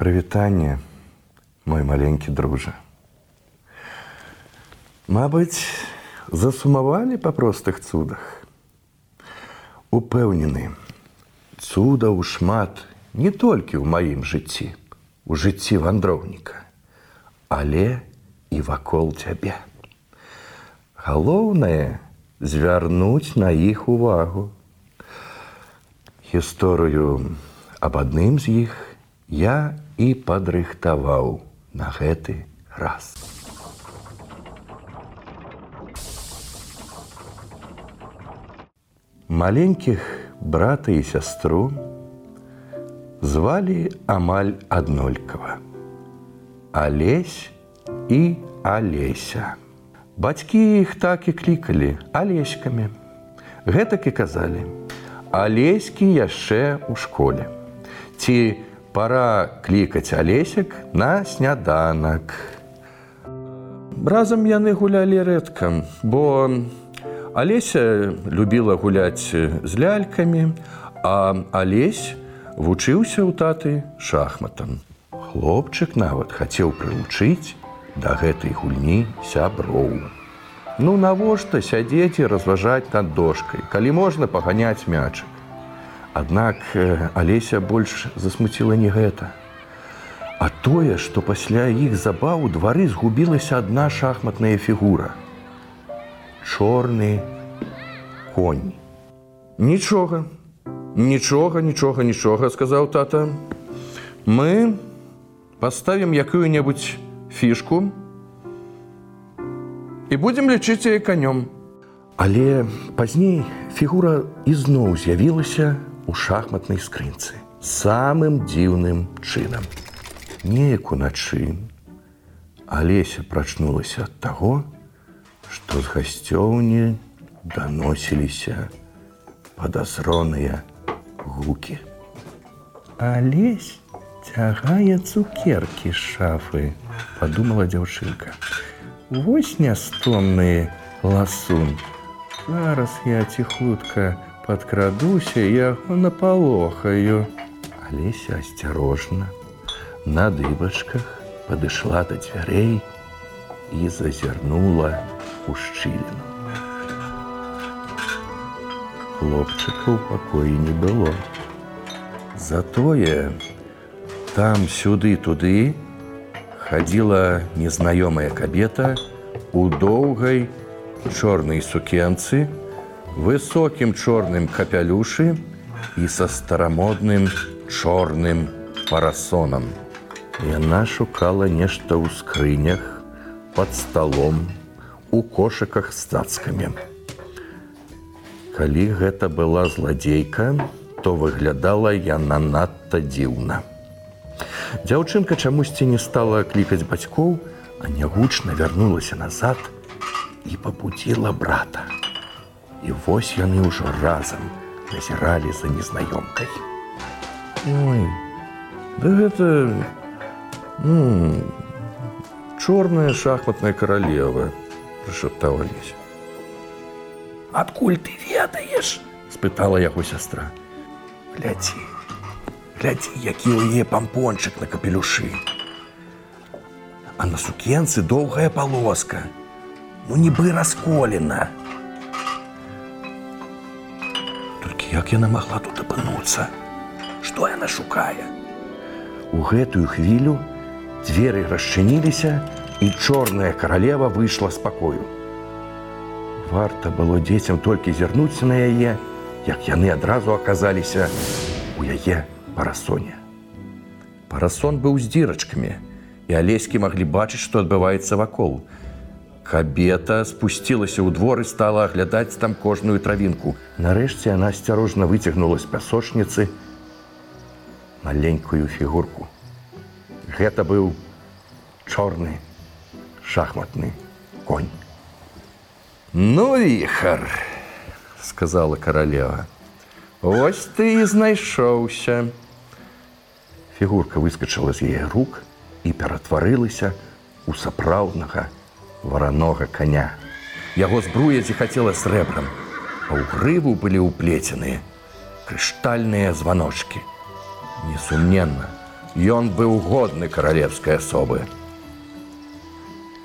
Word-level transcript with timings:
Прывітанне, 0.00 0.78
мой 1.68 1.82
маленькі 1.84 2.32
дружа. 2.32 2.72
Мабыць, 5.12 5.60
засумавалі 6.32 7.20
па 7.20 7.36
простых 7.36 7.84
цудах. 7.84 8.24
Упэўнены, 9.92 10.72
цудаў 11.60 12.16
шмат 12.24 12.80
не 13.12 13.28
толькі 13.28 13.76
ў 13.76 13.84
маім 13.84 14.24
жыцці, 14.24 14.72
у 15.28 15.36
жыцці 15.36 15.76
вандроўніка, 15.84 16.64
але 17.52 18.00
і 18.48 18.64
вакол 18.64 19.12
цябе. 19.12 19.52
Галоўнае 20.96 22.00
звярнуць 22.40 23.36
на 23.36 23.52
іх 23.52 23.84
увагу. 23.84 24.48
Гісторыю 26.32 27.36
аб 27.84 28.00
адным 28.00 28.40
з 28.40 28.64
іх 28.64 28.89
я 29.30 29.78
і 29.96 30.14
падрыхтаваў 30.26 31.38
на 31.72 31.86
гэты 31.94 32.50
раз. 32.74 33.14
Маленькіх 39.28 40.02
брата 40.42 40.90
і 40.90 41.06
сястру 41.06 41.70
звалі 43.22 43.94
амаль 44.10 44.58
аднолькава. 44.68 45.62
Алесь 46.72 47.50
і 48.10 48.34
Алеся. 48.66 49.54
Бацькі 50.18 50.82
іх 50.82 50.94
так 50.98 51.28
і 51.28 51.32
клікалі 51.32 51.96
алеськамі. 52.12 52.90
Гэтак 53.64 54.06
і 54.06 54.10
казалі: 54.10 54.66
Алеські 55.30 56.10
яшчэ 56.18 56.82
ў 56.82 56.94
школе. 56.98 57.46
Ці 58.18 58.58
пора 58.92 59.48
клікаць 59.62 60.12
алесек 60.12 60.74
на 60.92 61.24
сняданак. 61.24 62.34
Разам 64.06 64.46
яны 64.46 64.72
гулялі 64.72 65.22
рэдка, 65.22 65.84
бо 66.02 66.50
Алеся 67.34 68.10
любіла 68.26 68.74
гуляць 68.74 69.30
з 69.30 69.72
лялькамі, 69.78 70.50
а 71.06 71.46
Алесь 71.54 72.16
вучыўся 72.58 73.22
ў 73.22 73.30
таты 73.38 73.72
шахматам. 74.02 74.82
Хлопчык 75.14 75.94
нават 75.94 76.34
хацеў 76.34 76.74
прылучыць 76.74 77.54
да 77.94 78.18
гэтай 78.18 78.50
гульні 78.50 79.06
сяброў. 79.22 80.00
Ну 80.82 80.96
навошта 80.96 81.60
сядзець 81.62 82.18
і 82.18 82.26
разважаць 82.26 82.90
над 82.92 83.14
дошкай, 83.14 83.60
калі 83.70 83.92
можна 83.94 84.26
паганяць 84.26 84.88
мячык. 84.90 85.39
Аднак 86.14 86.56
Алеся 87.14 87.60
больш 87.60 88.06
засмуціла 88.16 88.74
не 88.74 88.90
гэта. 88.90 89.30
А 90.40 90.48
тое, 90.48 90.96
што 90.96 91.22
пасля 91.22 91.68
іх 91.68 91.96
забаў 91.96 92.44
у 92.44 92.48
двары 92.48 92.88
згубілася 92.88 93.58
адна 93.58 93.90
шахматная 93.90 94.56
фігура 94.58 95.14
чорны 96.50 97.20
конь. 98.34 98.72
Нічога, 99.58 100.24
нічога, 100.96 101.62
нічога, 101.62 102.04
нічога, 102.04 102.50
сказаў 102.50 102.90
тата. 102.90 103.28
Мы 104.26 104.74
паставім 105.60 106.12
якую-небудзь 106.14 106.96
фішку 107.30 107.92
і 110.10 110.16
будзем 110.16 110.50
лічыць 110.50 110.86
яе 110.88 110.98
канём. 110.98 111.46
Але 112.16 112.64
пазней 112.96 113.44
фігура 113.72 114.24
ізноў 114.44 114.96
з'явілася 114.96 115.76
у 116.10 116.14
шахматнай 116.18 116.80
скрынцы 116.82 117.38
самым 117.62 118.40
дзіўным 118.42 119.04
чынам. 119.22 119.62
Неяк 120.42 120.90
уначы 120.90 121.54
Алеся 122.66 123.22
прачнулася 123.22 124.08
ад 124.08 124.16
таго, 124.24 124.64
што 125.46 125.78
з 125.78 125.86
гасцёўні 125.92 126.98
даносіліся 127.54 128.66
падазроныя 129.54 130.62
гукі. 131.22 131.78
Алесь 132.98 133.78
цягае 134.26 134.98
цукеркі 134.98 135.94
шафы, 135.94 136.72
падумала 137.20 137.68
дзяўчынка. 137.70 138.34
Вось 139.14 139.60
нястомны 139.62 140.74
ласун. 141.06 141.78
Зараз 142.50 142.90
я 143.06 143.22
ціхутка 143.24 144.18
падкрадуся 144.46 145.40
яго 145.40 145.96
напалохаю. 145.96 147.26
Алеся 147.90 148.38
асцярожна, 148.38 149.26
на 150.06 150.30
дыбачках 150.30 151.02
падышла 151.48 152.06
да 152.08 152.16
дзвярэй 152.16 152.78
і 153.74 153.88
зазірнула 153.88 154.94
у 155.48 155.54
шчыліну. 155.54 156.24
Хлопчыка 159.18 159.90
ў 159.92 159.98
пакоі 160.08 160.54
не 160.54 160.74
было. 160.80 161.12
Затое 162.38 163.34
там 164.34 164.64
сюды 164.70 165.16
туды 165.16 165.74
хадзіла 166.56 167.42
незнаёмая 167.58 168.30
кабета 168.30 168.94
у 169.52 169.68
доўгай 169.68 170.48
чорнай 171.10 171.60
сукенцы, 171.60 172.46
высокім 173.16 173.94
чорным 173.94 174.46
капялюшы 174.48 175.36
і 175.96 176.06
са 176.06 176.28
старамодным 176.28 177.28
чорным 177.68 178.48
парасонам. 178.90 179.66
Яна 180.40 180.86
шукала 180.86 181.48
нешта 181.50 181.98
ў 181.98 182.08
скрынях, 182.10 182.80
под 183.54 183.74
столом, 183.74 184.48
у 185.10 185.22
кошыках 185.22 185.92
з 185.92 186.06
цацкамі. 186.06 186.70
Калі 188.56 188.84
гэта 188.94 189.28
была 189.28 189.66
зладзейка, 189.68 190.54
то 191.02 191.14
выглядала 191.16 191.92
яна 191.92 192.38
надта 192.38 193.00
дзіўна. 193.00 193.62
Дзяўчынка 194.86 195.36
чамусьці 195.36 195.86
не 195.92 195.98
стала 195.98 196.44
клікаць 196.44 196.86
бацькоў, 196.86 197.38
а 197.80 197.88
нягучна 197.88 198.54
вярнулася 198.54 199.16
назад 199.16 199.58
і 200.46 200.56
пабудзіла 200.56 201.32
брата. 201.32 201.99
І 202.82 202.92
вось 203.06 203.36
яны 203.36 203.60
ўжо 203.66 203.84
разам 204.00 204.40
назіралі 204.92 205.52
за 205.52 205.68
незнаёмкай. 205.68 206.48
Ой, 207.68 208.02
да 208.98 209.08
гэта 209.08 209.46
ну, 210.80 211.44
чорная 212.58 213.12
шахматная 213.12 213.72
каралева 213.72 214.50
прышаптала 215.04 215.62
лесь 215.62 215.94
адкуль 217.52 217.96
ты 217.98 218.12
ведаеш? 218.28 219.00
спытала 219.30 219.78
яго 219.78 220.02
сястра. 220.02 220.50
Глядзі 221.36 221.78
глядзі 222.80 223.10
які 223.22 223.50
ў 223.52 223.60
яе 223.76 223.84
пампончык 223.84 224.60
на 224.60 224.66
капелюшы. 224.66 225.30
А 227.18 227.26
на 227.26 227.36
сукенцы 227.36 228.02
доўгая 228.02 228.50
палоска 228.50 229.22
ну 230.08 230.16
нібы 230.16 230.52
расколена 230.52 231.50
як 234.92 235.12
яна 235.16 235.28
магла 235.28 235.58
тут 235.64 235.82
апынуцца 235.86 236.48
што 237.22 237.48
яна 237.48 237.68
шукае 237.68 238.28
у 239.32 239.42
гэтую 239.52 239.86
хвілю 239.86 240.38
Дзверы 241.00 241.48
расчыніліся, 241.48 242.44
і 242.80 242.90
чорная 242.92 243.52
каралева 243.52 244.08
выйшла 244.12 244.50
з 244.50 244.60
пакою. 244.60 245.00
Варта 246.52 246.90
было 246.90 247.16
дзецям 247.20 247.56
толькі 247.58 247.92
зірнуцца 247.96 248.44
на 248.44 248.56
яе, 248.68 248.96
як 249.46 249.68
яны 249.68 249.88
адразу 249.96 250.36
аказаліся 250.36 251.08
у 251.80 251.84
яе 251.88 252.26
парасоне. 252.56 253.16
Парасон 254.28 254.76
быў 254.76 255.00
з 255.00 255.08
дзірачкамі, 255.08 255.72
і 256.28 256.32
алеські 256.36 256.78
маглі 256.84 257.08
бачыць, 257.08 257.40
што 257.40 257.64
адбываецца 257.64 258.20
вакол. 258.20 258.60
Кабета 259.50 260.22
спусцілася 260.22 261.02
ў 261.02 261.10
двор 261.10 261.40
і 261.42 261.46
стала 261.50 261.90
аглядаць 261.90 262.38
там 262.38 262.54
кожную 262.54 263.02
травінку. 263.02 263.58
Нарэшце 263.82 264.30
яна 264.30 264.54
асцярожна 264.54 265.10
выцягнула 265.10 265.58
з 265.58 265.66
пясочніцы 265.66 266.46
маленькую 268.06 268.70
фігурку. 268.70 269.26
Гэта 270.38 270.62
быў 270.62 270.94
чорны 271.82 272.38
шахматны 273.26 273.90
конь. 274.46 274.70
Ну 276.14 276.54
віхар, 276.54 277.26
сказала 278.22 278.78
каралева. 278.78 279.50
Вось 280.22 280.70
ты 280.78 281.02
і 281.02 281.10
знайшоўся. 281.10 282.30
Фігурка 283.82 284.22
выскочыла 284.22 284.70
з 284.70 284.94
яе 284.94 285.10
рук 285.10 285.42
і 285.82 285.90
ператварылася 285.90 286.94
у 287.50 287.58
сапраўднага 287.58 288.46
варанога 289.02 289.66
коня. 289.66 290.14
Яго 290.76 291.00
збруя 291.00 291.42
зіхацела 291.42 291.92
срэбрам, 291.94 292.46
а 293.08 293.18
ў 293.18 293.26
грыву 293.26 293.74
былі 293.74 294.06
ўплеценыя 294.06 294.80
крыштальныя 295.50 296.30
званочки. 296.32 297.02
Несумненна, 297.90 298.70
ён 299.18 299.50
быў 299.50 299.82
годны 299.82 300.28
каралевскай 300.30 301.02
асобы. 301.02 301.42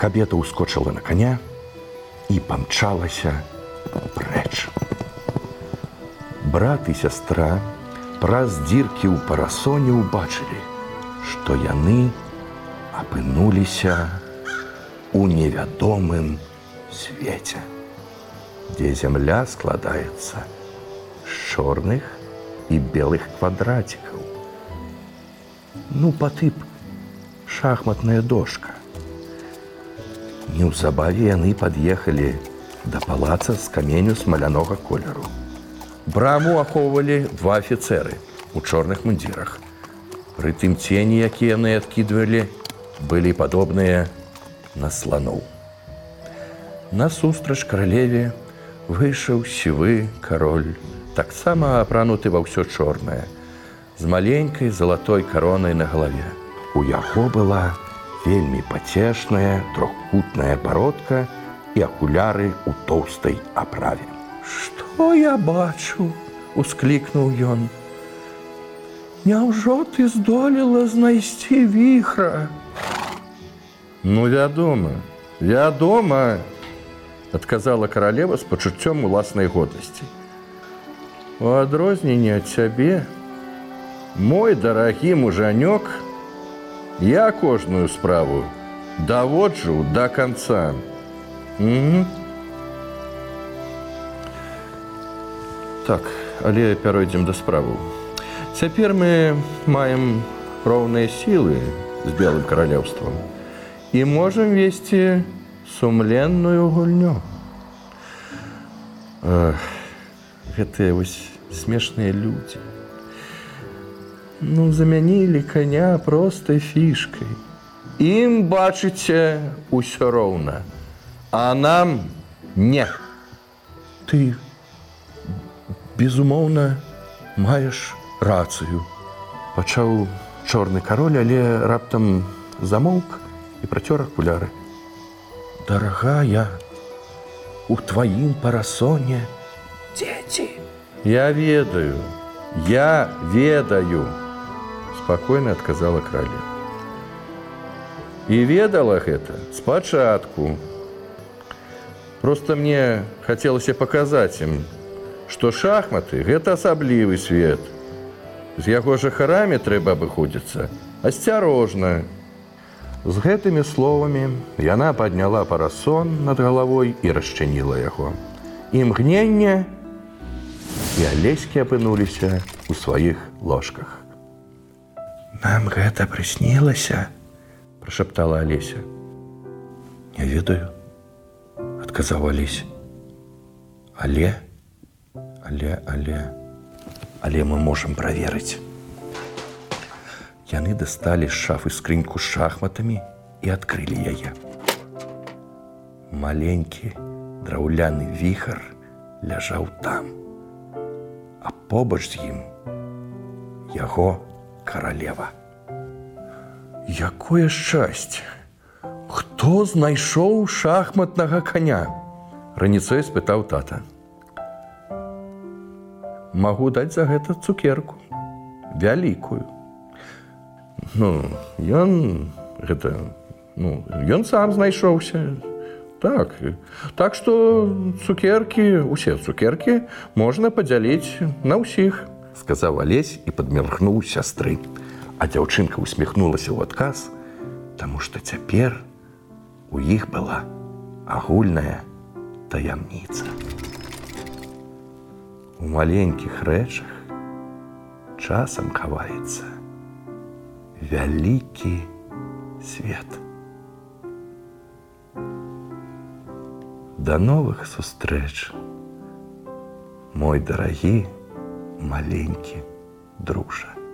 Кабета 0.01 0.33
ўскочыла 0.33 0.89
на 0.95 1.05
коня 1.05 1.37
і 2.33 2.41
памчалася 2.41 3.37
прэч. 4.17 4.65
Брат 6.49 6.89
і 6.89 6.97
сястра 6.97 7.61
праз 8.17 8.57
дзіркі 8.65 9.13
ў 9.13 9.21
парасоне 9.29 9.93
ўбачылі, 9.93 10.59
што 11.29 11.53
яны 11.61 12.09
апынуліся 12.97 14.24
у 15.15 15.27
невядомым 15.31 16.33
свеце, 16.91 17.61
дзе 18.75 18.89
зямля 18.99 19.37
складаецца 19.47 20.41
з 21.23 21.35
чорных 21.51 22.03
і 22.67 22.79
белых 22.95 23.23
квадрацікаў. 23.37 24.19
Ну 25.95 26.11
патып 26.23 26.57
шахматная 27.47 28.19
дошка. 28.33 28.75
Неўзабаве 30.57 31.31
яны 31.31 31.53
пад'ехалі 31.63 32.35
да 32.83 32.99
палаца 33.07 33.55
з 33.55 33.71
каменю 33.71 34.17
смалянога 34.19 34.75
колеру. 34.75 35.23
Браму 36.11 36.57
ахоўвалі 36.65 37.21
два 37.39 37.63
афіцэры 37.63 38.19
у 38.51 38.59
чорных 38.59 39.07
мундзірах. 39.07 39.55
Пры 40.35 40.51
тым 40.51 40.75
цені, 40.75 41.23
якія 41.31 41.55
яны 41.55 41.77
адкідвалі, 41.79 42.43
былі 43.07 43.31
падобныя 43.31 44.05
на 44.75 44.89
сланоў. 44.89 45.41
Насустрач 46.91 47.63
каралеве 47.65 48.31
выйшаў 48.87 49.45
сівы 49.45 50.07
кароль, 50.21 50.75
таксама 51.15 51.79
апрануты 51.81 52.29
ва 52.29 52.43
ўсё 52.45 52.67
чорнае, 52.67 53.25
з 53.97 54.05
маленькай 54.05 54.69
залатой 54.69 55.23
каронай 55.23 55.73
на 55.73 55.87
галаве. 55.87 56.27
У 56.75 56.83
яго 56.83 57.29
была 57.31 57.73
вельмі 58.25 58.61
пацешная 58.69 59.63
трохкутная 59.75 60.57
бародка 60.59 61.25
і 61.75 61.87
акуляры 61.87 62.51
ў 62.67 62.71
тоўстай 62.85 63.39
аправе. 63.55 64.03
Што 64.43 65.13
я 65.15 65.37
бачу, 65.37 66.11
усклікнуў 66.55 67.33
ён. 67.55 67.67
Няўжо 69.25 69.85
ты 69.95 70.07
здолела 70.07 70.85
знайсці 70.85 71.65
віхра? 71.65 72.45
Ну 74.07 74.29
вядома, 74.29 74.91
вядома, 75.39 76.37
адказала 77.33 77.87
каралева 77.87 78.37
з 78.37 78.43
пачуццём 78.45 79.05
уласнай 79.05 79.47
годнасці. 79.47 80.05
У 81.39 81.49
адрозненне 81.49 82.35
ад 82.37 82.45
цябе, 82.45 83.01
мой 84.13 84.53
дарагі 84.53 85.15
мужанёк, 85.25 85.89
я 87.01 87.31
кожную 87.31 87.89
справу 87.89 88.45
даводжу 89.09 89.83
да 89.91 90.07
канца. 90.07 90.75
Угу. 91.57 92.05
Так, 95.87 96.01
але 96.43 96.75
пяройдзем 96.75 97.25
да 97.25 97.33
справу. 97.33 97.73
Цяпер 98.53 98.93
мы 98.93 99.33
маем 99.65 100.21
роўныя 100.63 101.09
сілы 101.09 101.57
з 102.05 102.13
белым 102.13 102.45
каралеўствам 102.45 103.17
і 103.95 104.05
можам 104.05 104.51
весці 104.51 105.23
сумленную 105.79 106.67
гульню. 106.67 107.15
Гэтыя 110.57 110.91
вось 110.91 111.15
смешныя 111.47 112.11
людзі. 112.11 112.59
Ну 114.43 114.67
замянілі 114.75 115.39
каня 115.47 115.95
простай 116.03 116.59
фішкай. 116.59 117.31
Ім 118.03 118.51
бачыце 118.51 119.39
ўсё 119.71 120.11
роўна, 120.11 120.59
а 121.31 121.55
нам 121.55 122.11
не. 122.59 122.91
Ты 124.11 124.35
безумоўна 125.95 126.75
маеш 127.39 127.95
рацыю 128.19 128.83
пачаў 129.55 130.03
чорны 130.43 130.83
кароль 130.83 131.23
але 131.23 131.63
раптам 131.63 132.25
замоўк 132.59 133.23
і 133.65 133.69
працёр 133.71 134.05
акуляры 134.05 134.47
дарагая 135.65 136.45
у 137.67 137.75
тваім 137.81 138.37
парасоне. 138.41 139.25
Дзеці 139.97 140.45
я 141.03 141.31
ведаю 141.33 141.97
я 142.69 143.09
ведаю 143.33 144.05
спакойна 145.01 145.57
адказала 145.57 146.01
краля 146.05 146.41
і 148.29 148.45
ведала 148.45 149.01
гэта 149.01 149.41
спачатку 149.53 150.53
просто 152.21 152.55
мне 152.55 153.01
хацелася 153.25 153.73
паказаць 153.73 154.45
ім 154.45 154.61
што 155.27 155.49
шахматы 155.51 156.21
гэта 156.21 156.53
асаблівы 156.53 157.17
свет. 157.17 157.59
З 158.57 158.77
яго 158.77 158.95
жыхарамі 158.95 159.57
трэба 159.59 159.97
абыходзіцца 159.97 160.69
асцярожна. 161.03 162.05
З 163.05 163.21
гэтымі 163.21 163.61
словамі 163.61 164.41
яна 164.57 164.89
падняла 164.97 165.43
парасон 165.45 166.25
над 166.25 166.41
галавой 166.41 166.95
і 167.05 167.13
расчыніла 167.13 167.77
яго. 167.77 168.17
Імгнення 168.73 169.61
і 170.97 171.05
алеські 171.13 171.61
апынуліся 171.61 172.41
ў 172.65 172.73
сваіх 172.73 173.21
ложках. 173.45 174.01
Нам 175.45 175.69
гэта 175.69 176.09
прыснілася, 176.09 177.13
прашаптала 177.77 178.41
Алеся. 178.41 178.81
Не 180.17 180.25
ведаю, 180.25 180.73
адказаў 181.85 182.33
Алесь. 182.33 182.65
Але, 183.93 184.33
але 185.45 185.77
але 185.85 186.19
але 187.21 187.45
мы 187.45 187.61
можемм 187.61 187.93
праверыць 187.93 188.64
яны 190.55 190.75
дасталі 190.81 191.27
з 191.27 191.37
шафы 191.45 191.71
скрыньку 191.77 192.19
з 192.19 192.27
шахматамі 192.35 192.97
і 193.45 193.53
адкрылі 193.55 193.97
яе 194.11 194.31
маленькі 196.25 196.91
драўляны 197.47 198.07
віхар 198.21 198.61
ляжаў 199.31 199.67
там 199.87 200.07
а 201.43 201.51
побач 201.73 202.03
з 202.13 202.21
ім 202.29 202.39
яго 203.75 204.07
каралева 204.71 205.27
якое 207.09 207.49
шчасце 207.59 208.23
хто 209.19 209.65
знайшоў 209.73 210.47
шахматнага 210.61 211.43
коня 211.51 211.83
раніцой 212.55 213.03
спытаў 213.03 213.43
тата. 213.51 213.81
Магу 216.33 216.69
даць 216.71 216.93
за 216.95 217.05
гэта 217.07 217.35
цукерку. 217.43 217.95
Вялікую 218.81 219.43
ну 220.95 221.27
ён 221.59 222.31
гэта 222.63 222.95
ну 223.55 223.83
ён 223.91 224.25
сам 224.25 224.53
знайшоўся. 224.53 225.35
Так 226.01 226.35
так 226.95 227.15
что 227.15 227.71
цукеркі 228.05 228.87
усе 228.91 229.17
цукеркі 229.17 229.81
можна 230.15 230.51
падзяліць 230.51 231.19
на 231.43 231.57
ўсіх 231.63 232.03
сказаў 232.35 232.83
алесь 232.83 233.19
і 233.25 233.31
падмірхнуў 233.31 234.03
сястры. 234.03 234.59
А 235.19 235.27
дзяўчынка 235.31 235.79
усміхнулася 235.79 236.51
ў 236.51 236.67
адказ 236.67 237.07
таму 237.79 237.99
што 238.03 238.19
цяпер 238.19 238.75
у 239.71 239.79
іх 239.79 240.11
была 240.11 240.43
агульная 241.07 241.83
таямніца. 242.51 243.23
У 245.59 245.71
маленькіх 245.71 246.43
рэчах 246.43 246.91
часам 248.19 248.71
хаваецца 248.75 249.54
вялікі 250.81 251.79
свет. 252.61 253.19
Да 256.97 257.19
новых 257.19 257.67
сустрэч, 257.67 258.51
мой 260.13 260.39
дарагі 260.39 261.05
маленькі 261.79 262.63
дружа. 263.19 263.84